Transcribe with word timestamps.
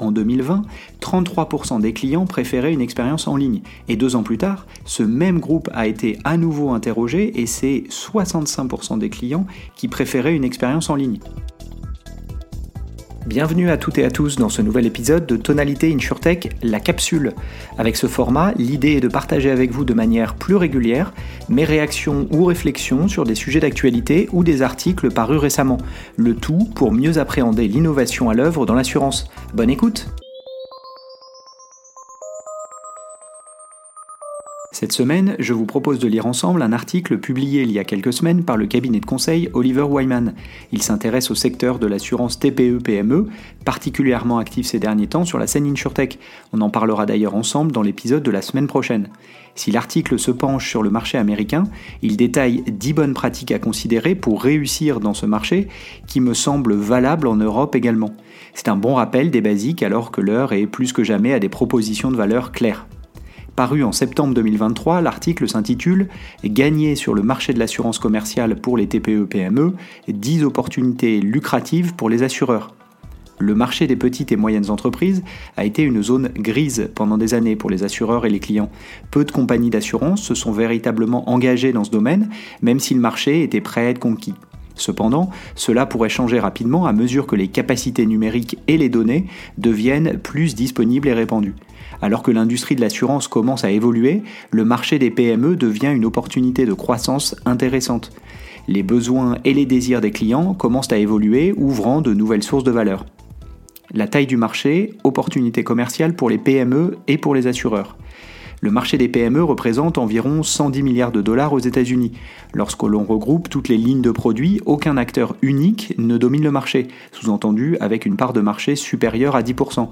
En 0.00 0.12
2020, 0.12 0.62
33% 1.00 1.80
des 1.80 1.92
clients 1.92 2.24
préféraient 2.24 2.72
une 2.72 2.80
expérience 2.80 3.26
en 3.26 3.34
ligne. 3.34 3.62
Et 3.88 3.96
deux 3.96 4.14
ans 4.14 4.22
plus 4.22 4.38
tard, 4.38 4.64
ce 4.84 5.02
même 5.02 5.40
groupe 5.40 5.68
a 5.72 5.88
été 5.88 6.20
à 6.22 6.36
nouveau 6.36 6.70
interrogé 6.70 7.40
et 7.40 7.46
c'est 7.46 7.82
65% 7.90 9.00
des 9.00 9.10
clients 9.10 9.44
qui 9.74 9.88
préféraient 9.88 10.36
une 10.36 10.44
expérience 10.44 10.88
en 10.88 10.94
ligne. 10.94 11.18
Bienvenue 13.28 13.68
à 13.68 13.76
toutes 13.76 13.98
et 13.98 14.06
à 14.06 14.10
tous 14.10 14.36
dans 14.36 14.48
ce 14.48 14.62
nouvel 14.62 14.86
épisode 14.86 15.26
de 15.26 15.36
Tonalité 15.36 15.92
InsurTech, 15.92 16.56
la 16.62 16.80
capsule. 16.80 17.34
Avec 17.76 17.94
ce 17.98 18.06
format, 18.06 18.54
l'idée 18.56 18.92
est 18.92 19.00
de 19.02 19.08
partager 19.08 19.50
avec 19.50 19.70
vous 19.70 19.84
de 19.84 19.92
manière 19.92 20.34
plus 20.34 20.56
régulière 20.56 21.12
mes 21.50 21.66
réactions 21.66 22.26
ou 22.30 22.46
réflexions 22.46 23.06
sur 23.06 23.24
des 23.24 23.34
sujets 23.34 23.60
d'actualité 23.60 24.30
ou 24.32 24.44
des 24.44 24.62
articles 24.62 25.10
parus 25.10 25.38
récemment. 25.38 25.76
Le 26.16 26.34
tout 26.34 26.70
pour 26.74 26.90
mieux 26.90 27.18
appréhender 27.18 27.68
l'innovation 27.68 28.30
à 28.30 28.34
l'œuvre 28.34 28.64
dans 28.64 28.74
l'assurance. 28.74 29.28
Bonne 29.52 29.68
écoute 29.68 30.06
Cette 34.80 34.92
semaine, 34.92 35.34
je 35.40 35.54
vous 35.54 35.66
propose 35.66 35.98
de 35.98 36.06
lire 36.06 36.26
ensemble 36.26 36.62
un 36.62 36.72
article 36.72 37.18
publié 37.18 37.62
il 37.62 37.72
y 37.72 37.80
a 37.80 37.84
quelques 37.84 38.12
semaines 38.12 38.44
par 38.44 38.56
le 38.56 38.68
cabinet 38.68 39.00
de 39.00 39.06
conseil 39.06 39.50
Oliver 39.52 39.82
Wyman. 39.82 40.34
Il 40.70 40.84
s'intéresse 40.84 41.32
au 41.32 41.34
secteur 41.34 41.80
de 41.80 41.88
l'assurance 41.88 42.38
TPE-PME, 42.38 43.26
particulièrement 43.64 44.38
actif 44.38 44.66
ces 44.66 44.78
derniers 44.78 45.08
temps 45.08 45.24
sur 45.24 45.40
la 45.40 45.48
scène 45.48 45.66
InsurTech. 45.66 46.20
On 46.52 46.60
en 46.60 46.70
parlera 46.70 47.06
d'ailleurs 47.06 47.34
ensemble 47.34 47.72
dans 47.72 47.82
l'épisode 47.82 48.22
de 48.22 48.30
la 48.30 48.40
semaine 48.40 48.68
prochaine. 48.68 49.08
Si 49.56 49.72
l'article 49.72 50.16
se 50.16 50.30
penche 50.30 50.70
sur 50.70 50.84
le 50.84 50.90
marché 50.90 51.18
américain, 51.18 51.64
il 52.02 52.16
détaille 52.16 52.62
10 52.68 52.92
bonnes 52.92 53.14
pratiques 53.14 53.50
à 53.50 53.58
considérer 53.58 54.14
pour 54.14 54.44
réussir 54.44 55.00
dans 55.00 55.12
ce 55.12 55.26
marché 55.26 55.66
qui 56.06 56.20
me 56.20 56.34
semble 56.34 56.74
valable 56.74 57.26
en 57.26 57.34
Europe 57.34 57.74
également. 57.74 58.14
C'est 58.54 58.68
un 58.68 58.76
bon 58.76 58.94
rappel 58.94 59.32
des 59.32 59.40
basiques 59.40 59.82
alors 59.82 60.12
que 60.12 60.20
l'heure 60.20 60.52
est 60.52 60.68
plus 60.68 60.92
que 60.92 61.02
jamais 61.02 61.32
à 61.32 61.40
des 61.40 61.48
propositions 61.48 62.12
de 62.12 62.16
valeur 62.16 62.52
claires. 62.52 62.86
Paru 63.58 63.82
en 63.82 63.90
septembre 63.90 64.34
2023, 64.34 65.00
l'article 65.00 65.48
s'intitule 65.48 66.06
Gagner 66.44 66.94
sur 66.94 67.12
le 67.12 67.22
marché 67.22 67.52
de 67.52 67.58
l'assurance 67.58 67.98
commerciale 67.98 68.54
pour 68.54 68.76
les 68.76 68.86
TPE-PME, 68.86 69.72
10 70.06 70.44
opportunités 70.44 71.18
lucratives 71.18 71.96
pour 71.96 72.08
les 72.08 72.22
assureurs. 72.22 72.72
Le 73.40 73.56
marché 73.56 73.88
des 73.88 73.96
petites 73.96 74.30
et 74.30 74.36
moyennes 74.36 74.70
entreprises 74.70 75.24
a 75.56 75.64
été 75.64 75.82
une 75.82 76.04
zone 76.04 76.28
grise 76.36 76.88
pendant 76.94 77.18
des 77.18 77.34
années 77.34 77.56
pour 77.56 77.68
les 77.68 77.82
assureurs 77.82 78.26
et 78.26 78.30
les 78.30 78.38
clients. 78.38 78.70
Peu 79.10 79.24
de 79.24 79.32
compagnies 79.32 79.70
d'assurance 79.70 80.22
se 80.22 80.36
sont 80.36 80.52
véritablement 80.52 81.28
engagées 81.28 81.72
dans 81.72 81.82
ce 81.82 81.90
domaine, 81.90 82.30
même 82.62 82.78
si 82.78 82.94
le 82.94 83.00
marché 83.00 83.42
était 83.42 83.60
prêt 83.60 83.86
à 83.86 83.90
être 83.90 83.98
conquis. 83.98 84.34
Cependant, 84.76 85.30
cela 85.56 85.84
pourrait 85.84 86.08
changer 86.08 86.38
rapidement 86.38 86.86
à 86.86 86.92
mesure 86.92 87.26
que 87.26 87.34
les 87.34 87.48
capacités 87.48 88.06
numériques 88.06 88.56
et 88.68 88.76
les 88.76 88.88
données 88.88 89.26
deviennent 89.56 90.16
plus 90.16 90.54
disponibles 90.54 91.08
et 91.08 91.12
répandues. 91.12 91.56
Alors 92.02 92.22
que 92.22 92.30
l'industrie 92.30 92.76
de 92.76 92.80
l'assurance 92.80 93.28
commence 93.28 93.64
à 93.64 93.70
évoluer, 93.70 94.22
le 94.50 94.64
marché 94.64 94.98
des 94.98 95.10
PME 95.10 95.56
devient 95.56 95.92
une 95.94 96.04
opportunité 96.04 96.66
de 96.66 96.72
croissance 96.72 97.34
intéressante. 97.44 98.12
Les 98.68 98.82
besoins 98.82 99.38
et 99.44 99.54
les 99.54 99.66
désirs 99.66 100.00
des 100.00 100.10
clients 100.10 100.54
commencent 100.54 100.92
à 100.92 100.98
évoluer, 100.98 101.54
ouvrant 101.56 102.00
de 102.00 102.12
nouvelles 102.12 102.42
sources 102.42 102.64
de 102.64 102.70
valeur. 102.70 103.06
La 103.92 104.06
taille 104.06 104.26
du 104.26 104.36
marché, 104.36 104.94
opportunité 105.04 105.64
commerciale 105.64 106.14
pour 106.14 106.28
les 106.28 106.36
PME 106.36 106.98
et 107.06 107.16
pour 107.16 107.34
les 107.34 107.46
assureurs. 107.46 107.96
Le 108.60 108.72
marché 108.72 108.98
des 108.98 109.08
PME 109.08 109.44
représente 109.44 109.98
environ 109.98 110.42
110 110.42 110.82
milliards 110.82 111.12
de 111.12 111.22
dollars 111.22 111.52
aux 111.52 111.60
États-Unis. 111.60 112.12
Lorsque 112.54 112.82
l'on 112.82 113.04
regroupe 113.04 113.48
toutes 113.48 113.68
les 113.68 113.76
lignes 113.76 114.02
de 114.02 114.10
produits, 114.10 114.60
aucun 114.66 114.96
acteur 114.96 115.36
unique 115.42 115.94
ne 115.96 116.18
domine 116.18 116.42
le 116.42 116.50
marché, 116.50 116.88
sous-entendu 117.12 117.76
avec 117.78 118.04
une 118.04 118.16
part 118.16 118.32
de 118.32 118.40
marché 118.40 118.74
supérieure 118.74 119.36
à 119.36 119.42
10%. 119.42 119.88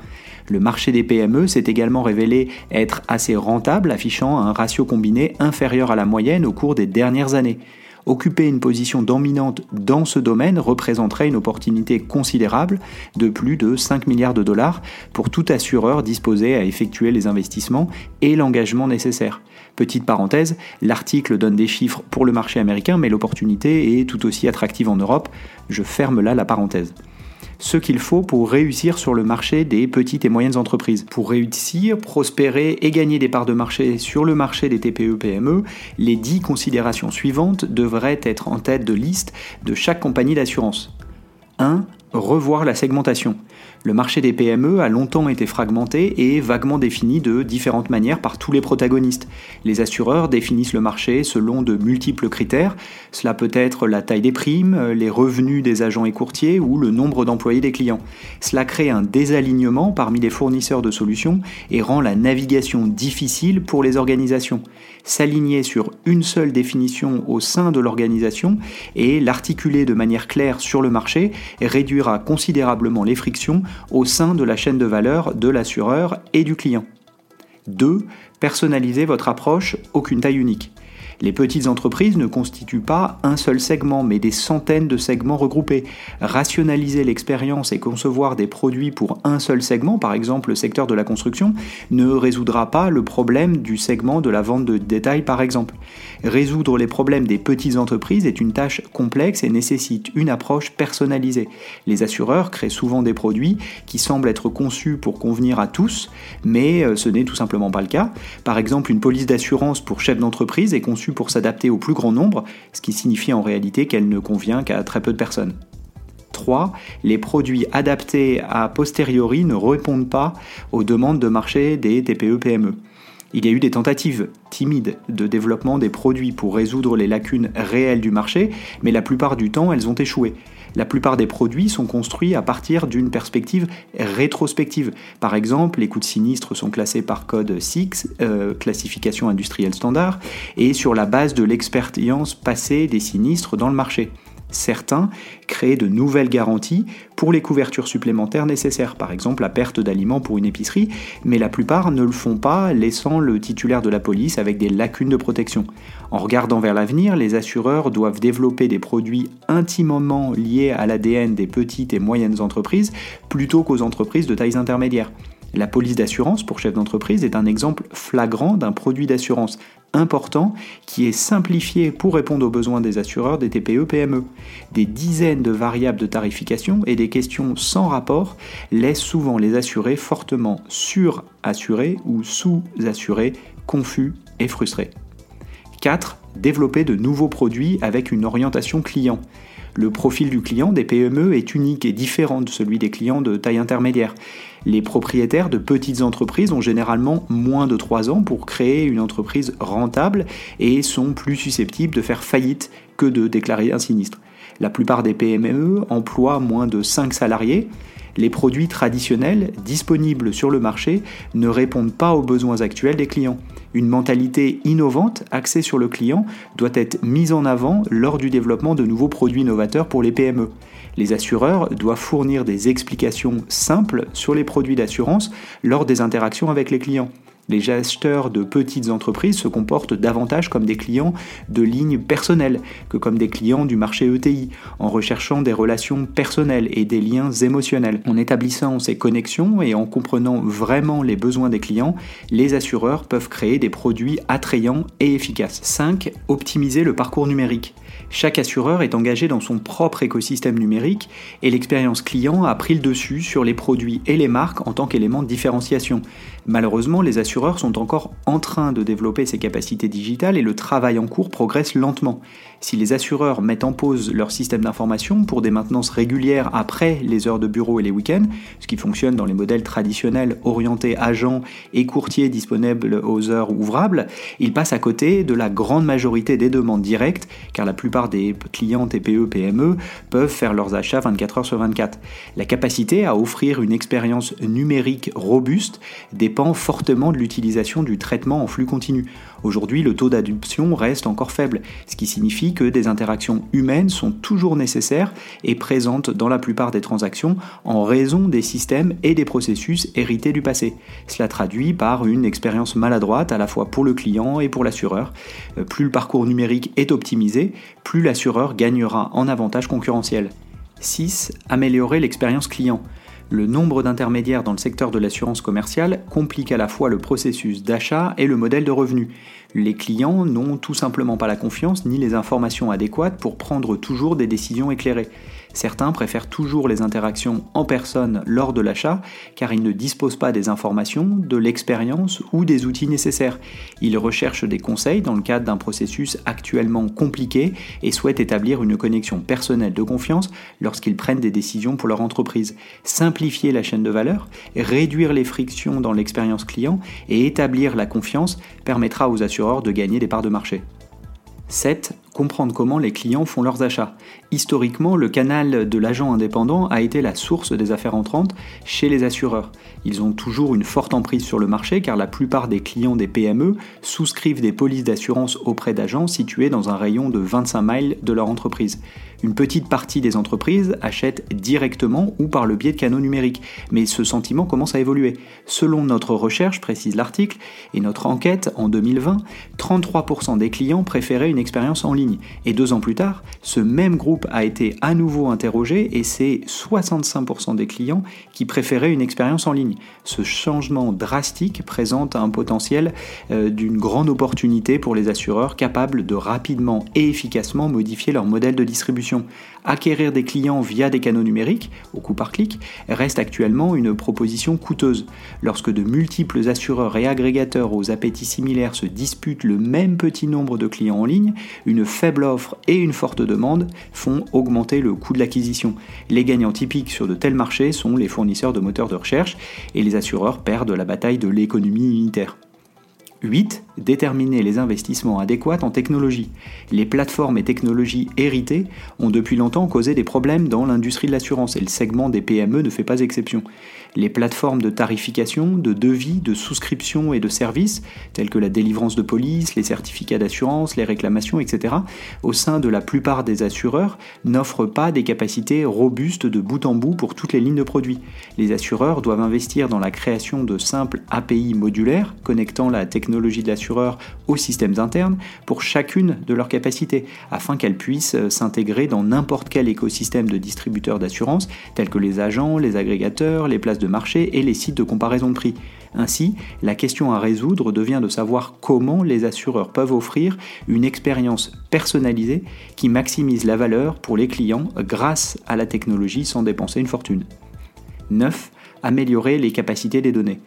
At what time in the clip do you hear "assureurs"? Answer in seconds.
49.81-50.29, 102.03-102.51, 157.35-157.91, 172.99-173.39, 221.13-221.69, 242.55-243.05, 257.19-257.59, 262.93-263.43, 349.23-349.63, 359.05-359.53, 395.09-395.57, 406.49-406.97, 419.97-420.39, 443.43-443.99, 448.53-449.01, 469.25-469.73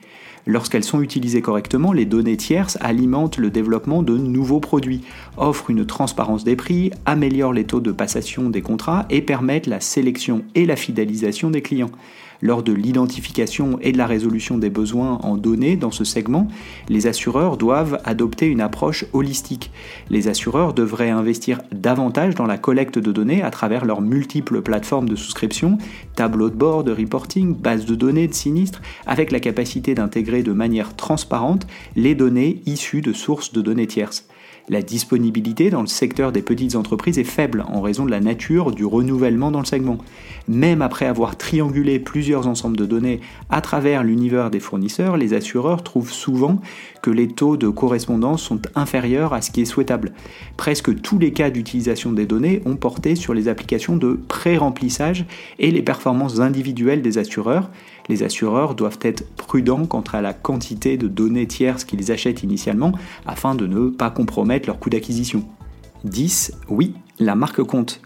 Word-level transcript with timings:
Lorsqu'elles 0.46 0.84
sont 0.84 1.02
utilisées 1.02 1.42
correctement, 1.42 1.94
les 1.94 2.06
données 2.06 2.38
tierces 2.38 2.78
alimentent 2.82 3.38
le 3.38 3.50
développement 3.50 4.04
de 4.04 4.18
nouveaux 4.18 4.60
produits, 4.60 5.04
offrent 5.38 5.70
une 5.70 5.86
transparence 5.86 6.44
des 6.44 6.56
prix, 6.56 6.92
améliorent 7.06 7.54
les 7.54 7.66
taux 7.66 7.82
de 7.82 7.92
passation 7.92 8.50
des 8.50 8.62
contrats 8.62 9.06
et 9.10 9.22
permettent 9.22 9.68
la 9.68 9.80
sélection 9.80 10.44
et 10.56 10.66
la 10.66 10.76
fidélisation 10.76 11.50
des 11.50 11.62
clients. 11.62 11.92
Lors 12.42 12.64
de 12.64 12.72
l'identification 12.72 13.80
et 13.82 13.92
de 13.92 13.98
la 13.98 14.08
résolution 14.08 14.58
des 14.58 14.70
besoins 14.70 15.20
en 15.24 15.36
données 15.36 15.76
dans 15.76 15.92
ce 15.92 16.06
segment, 16.06 16.48
les 16.88 17.06
assureurs 17.06 17.58
doivent 17.58 18.00
adopter 18.06 18.46
une 18.46 18.62
approche 18.62 19.06
holistique. 19.12 19.72
Les 20.10 20.30
assureurs 20.30 20.74
devraient 20.74 21.10
investir 21.10 21.62
davantage 21.74 22.36
dans 22.36 22.46
la 22.46 22.58
collecte 22.58 22.98
de 22.98 23.12
données 23.12 23.44
à 23.44 23.52
travers 23.52 23.84
leurs 23.84 24.02
multiples 24.02 24.62
plateformes 24.62 25.10
de 25.10 25.18
souscription, 25.18 25.78
tableaux 26.16 26.50
de 26.50 26.56
bord, 26.56 26.86
de 26.86 26.94
reporting, 26.94 27.56
bases 27.56 27.86
de 27.86 27.96
données 27.96 28.28
de 28.28 28.34
sinistres, 28.34 28.82
avec 29.06 29.32
la 29.32 29.42
capacité 29.42 29.94
d'intégrer 29.94 30.42
de 30.42 30.54
manière 30.54 30.96
transparente 30.96 31.68
les 31.98 32.16
données 32.16 32.62
issues 32.66 33.02
de 33.02 33.12
sources 33.12 33.52
de 33.52 33.62
données 33.62 33.88
tierces. 33.88 34.28
La 34.70 34.84
disponibilité 34.84 35.72
dans 35.72 35.82
le 35.82 35.88
secteur 35.88 36.32
des 36.32 36.44
petites 36.44 36.76
entreprises 36.76 37.18
est 37.18 37.24
faible 37.24 37.66
en 37.68 37.82
raison 37.82 38.06
de 38.06 38.12
la 38.12 38.20
nature 38.20 38.72
du 38.72 38.86
renouvellement 38.86 39.50
dans 39.50 39.62
le 39.62 39.66
segment. 39.66 39.98
Même 40.48 40.84
après 40.84 41.08
avoir 41.08 41.38
triangulé 41.38 41.98
plusieurs 41.98 42.46
ensembles 42.46 42.78
de 42.78 42.86
données 42.86 43.20
à 43.50 43.62
travers 43.62 44.04
l'univers 44.04 44.52
des 44.52 44.60
fournisseurs, 44.60 45.18
les 45.18 45.34
assureurs 45.34 45.84
trouvent 45.84 46.12
souvent 46.12 46.62
que 47.02 47.10
les 47.10 47.28
taux 47.28 47.58
de 47.58 47.68
correspondance 47.68 48.44
sont 48.44 48.62
inférieurs 48.76 49.34
à 49.34 49.42
ce 49.42 49.50
qui 49.50 49.62
est 49.62 49.66
souhaitable. 49.66 50.14
Presque 50.56 51.02
tous 51.02 51.18
les 51.18 51.34
cas 51.34 51.50
d'utilisation 51.50 52.12
des 52.12 52.28
données 52.28 52.62
ont 52.68 52.76
porté 52.76 53.16
sur 53.16 53.34
les 53.34 53.48
applications 53.48 53.98
de 53.98 54.20
pré-remplissage 54.28 55.26
et 55.58 55.72
les 55.72 55.82
performances 55.82 56.42
individuelles 56.42 57.02
des 57.02 57.18
assureurs, 57.18 57.72
les 58.10 58.24
assureurs 58.24 58.76
doivent 58.76 59.00
être 59.02 59.26
prudents 59.36 59.86
quant 59.86 60.04
à 60.12 60.22
la 60.22 60.34
quantité 60.34 60.98
de 60.98 61.08
données 61.08 61.48
tierces 61.48 61.86
qu'ils 61.86 62.12
achètent 62.12 62.44
initialement 62.44 62.92
afin 63.26 63.56
de 63.56 63.68
ne 63.68 63.90
pas 63.90 64.10
compromettre 64.10 64.68
leur 64.68 64.80
coût 64.80 64.90
d'acquisition. 64.90 65.46
10. 66.04 66.54
Oui, 66.70 66.96
la 67.20 67.36
marque 67.36 67.64
compte. 67.64 68.02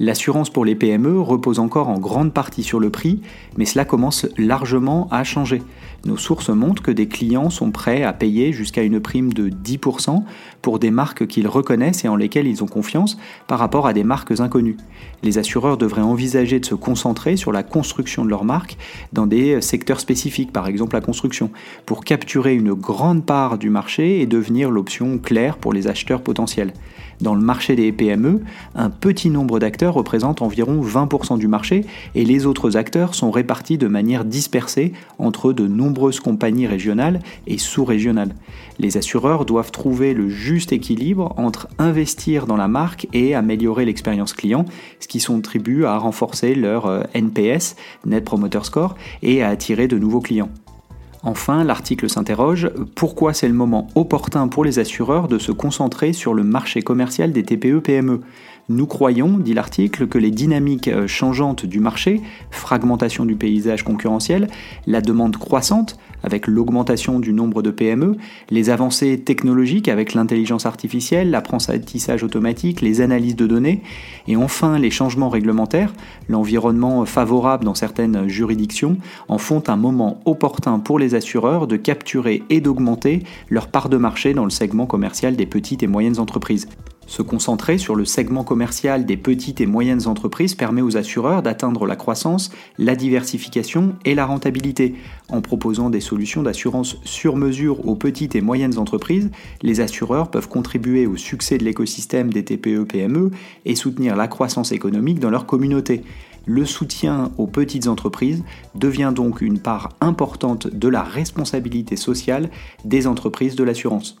L'assurance 0.00 0.48
pour 0.48 0.64
les 0.64 0.76
PME 0.76 1.20
repose 1.20 1.58
encore 1.58 1.88
en 1.88 1.98
grande 1.98 2.32
partie 2.32 2.62
sur 2.62 2.78
le 2.78 2.88
prix, 2.88 3.20
mais 3.56 3.64
cela 3.64 3.84
commence 3.84 4.26
largement 4.36 5.08
à 5.10 5.24
changer. 5.24 5.60
Nos 6.04 6.16
sources 6.16 6.50
montrent 6.50 6.82
que 6.82 6.92
des 6.92 7.08
clients 7.08 7.50
sont 7.50 7.72
prêts 7.72 8.04
à 8.04 8.12
payer 8.12 8.52
jusqu'à 8.52 8.82
une 8.82 9.00
prime 9.00 9.32
de 9.32 9.50
10% 9.50 10.22
pour 10.62 10.78
des 10.78 10.92
marques 10.92 11.26
qu'ils 11.26 11.48
reconnaissent 11.48 12.04
et 12.04 12.08
en 12.08 12.14
lesquelles 12.14 12.46
ils 12.46 12.62
ont 12.62 12.68
confiance 12.68 13.18
par 13.48 13.58
rapport 13.58 13.86
à 13.86 13.92
des 13.92 14.04
marques 14.04 14.38
inconnues. 14.40 14.76
Les 15.24 15.38
assureurs 15.38 15.76
devraient 15.76 16.00
envisager 16.00 16.60
de 16.60 16.66
se 16.66 16.76
concentrer 16.76 17.36
sur 17.36 17.50
la 17.50 17.64
construction 17.64 18.24
de 18.24 18.30
leur 18.30 18.44
marque 18.44 18.76
dans 19.12 19.26
des 19.26 19.60
secteurs 19.60 19.98
spécifiques, 19.98 20.52
par 20.52 20.68
exemple 20.68 20.94
la 20.94 21.00
construction, 21.00 21.50
pour 21.84 22.04
capturer 22.04 22.54
une 22.54 22.74
grande 22.74 23.26
part 23.26 23.58
du 23.58 23.68
marché 23.68 24.20
et 24.20 24.26
devenir 24.26 24.70
l'option 24.70 25.18
claire 25.18 25.56
pour 25.56 25.72
les 25.72 25.88
acheteurs 25.88 26.22
potentiels. 26.22 26.72
Dans 27.20 27.34
le 27.34 27.40
marché 27.40 27.74
des 27.74 27.90
PME, 27.92 28.40
un 28.74 28.90
petit 28.90 29.30
nombre 29.30 29.58
d'acteurs 29.58 29.94
représente 29.94 30.42
environ 30.42 30.82
20% 30.82 31.38
du 31.38 31.48
marché 31.48 31.84
et 32.14 32.24
les 32.24 32.46
autres 32.46 32.76
acteurs 32.76 33.14
sont 33.14 33.30
répartis 33.30 33.78
de 33.78 33.88
manière 33.88 34.24
dispersée 34.24 34.92
entre 35.18 35.52
de 35.52 35.66
nombreuses 35.66 36.20
compagnies 36.20 36.66
régionales 36.66 37.20
et 37.46 37.58
sous-régionales. 37.58 38.34
Les 38.78 38.96
assureurs 38.96 39.44
doivent 39.44 39.72
trouver 39.72 40.14
le 40.14 40.28
juste 40.28 40.72
équilibre 40.72 41.34
entre 41.36 41.68
investir 41.78 42.46
dans 42.46 42.56
la 42.56 42.68
marque 42.68 43.08
et 43.12 43.34
améliorer 43.34 43.84
l'expérience 43.84 44.32
client, 44.32 44.64
ce 45.00 45.08
qui 45.08 45.20
contribue 45.28 45.84
à 45.84 45.98
renforcer 45.98 46.54
leur 46.54 46.86
euh, 46.86 47.02
NPS, 47.14 47.76
Net 48.06 48.24
Promoter 48.24 48.64
Score, 48.64 48.94
et 49.22 49.42
à 49.42 49.48
attirer 49.48 49.88
de 49.88 49.98
nouveaux 49.98 50.20
clients. 50.20 50.50
Enfin, 51.22 51.64
l'article 51.64 52.08
s'interroge 52.08 52.70
pourquoi 52.94 53.34
c'est 53.34 53.48
le 53.48 53.54
moment 53.54 53.88
opportun 53.94 54.46
pour 54.48 54.64
les 54.64 54.78
assureurs 54.78 55.28
de 55.28 55.38
se 55.38 55.50
concentrer 55.50 56.12
sur 56.12 56.32
le 56.32 56.44
marché 56.44 56.82
commercial 56.82 57.32
des 57.32 57.42
TPE-PME. 57.42 58.20
Nous 58.70 58.86
croyons, 58.86 59.38
dit 59.38 59.54
l'article, 59.54 60.06
que 60.08 60.18
les 60.18 60.30
dynamiques 60.30 60.88
euh, 60.88 61.06
changeantes 61.06 61.64
du 61.64 61.80
marché, 61.80 62.20
fragmentation 62.50 63.24
du 63.24 63.34
paysage 63.34 63.82
concurrentiel, 63.82 64.48
la 64.86 65.00
demande 65.00 65.38
croissante, 65.38 65.98
avec 66.22 66.46
l'augmentation 66.46 67.20
du 67.20 67.32
nombre 67.32 67.62
de 67.62 67.70
PME, 67.70 68.16
les 68.50 68.70
avancées 68.70 69.20
technologiques 69.20 69.88
avec 69.88 70.14
l'intelligence 70.14 70.66
artificielle, 70.66 71.30
l'apprentissage 71.30 72.22
automatique, 72.22 72.80
les 72.80 73.00
analyses 73.00 73.36
de 73.36 73.46
données, 73.46 73.82
et 74.26 74.36
enfin 74.36 74.78
les 74.78 74.90
changements 74.90 75.28
réglementaires, 75.28 75.92
l'environnement 76.28 77.04
favorable 77.04 77.64
dans 77.64 77.74
certaines 77.74 78.28
juridictions, 78.28 78.96
en 79.28 79.38
font 79.38 79.62
un 79.68 79.76
moment 79.76 80.20
opportun 80.24 80.78
pour 80.78 80.98
les 80.98 81.14
assureurs 81.14 81.66
de 81.66 81.76
capturer 81.76 82.42
et 82.50 82.60
d'augmenter 82.60 83.22
leur 83.48 83.68
part 83.68 83.88
de 83.88 83.96
marché 83.96 84.34
dans 84.34 84.44
le 84.44 84.50
segment 84.50 84.86
commercial 84.86 85.36
des 85.36 85.46
petites 85.46 85.82
et 85.82 85.86
moyennes 85.86 86.18
entreprises. 86.18 86.68
Se 87.08 87.22
concentrer 87.22 87.78
sur 87.78 87.96
le 87.96 88.04
segment 88.04 88.44
commercial 88.44 89.06
des 89.06 89.16
petites 89.16 89.62
et 89.62 89.66
moyennes 89.66 90.06
entreprises 90.06 90.54
permet 90.54 90.82
aux 90.82 90.98
assureurs 90.98 91.42
d'atteindre 91.42 91.86
la 91.86 91.96
croissance, 91.96 92.50
la 92.76 92.94
diversification 92.94 93.96
et 94.04 94.14
la 94.14 94.26
rentabilité. 94.26 94.94
En 95.30 95.40
proposant 95.40 95.88
des 95.88 96.02
solutions 96.02 96.42
d'assurance 96.42 96.98
sur 97.04 97.34
mesure 97.34 97.88
aux 97.88 97.94
petites 97.96 98.36
et 98.36 98.42
moyennes 98.42 98.76
entreprises, 98.76 99.30
les 99.62 99.80
assureurs 99.80 100.30
peuvent 100.30 100.50
contribuer 100.50 101.06
au 101.06 101.16
succès 101.16 101.56
de 101.56 101.64
l'écosystème 101.64 102.30
des 102.30 102.44
TPE-PME 102.44 103.30
et 103.64 103.74
soutenir 103.74 104.14
la 104.14 104.28
croissance 104.28 104.70
économique 104.70 105.18
dans 105.18 105.30
leur 105.30 105.46
communauté. 105.46 106.02
Le 106.44 106.66
soutien 106.66 107.30
aux 107.38 107.46
petites 107.46 107.88
entreprises 107.88 108.44
devient 108.74 109.12
donc 109.14 109.40
une 109.40 109.60
part 109.60 109.90
importante 110.02 110.66
de 110.66 110.88
la 110.88 111.02
responsabilité 111.02 111.96
sociale 111.96 112.50
des 112.84 113.06
entreprises 113.06 113.56
de 113.56 113.64
l'assurance. 113.64 114.20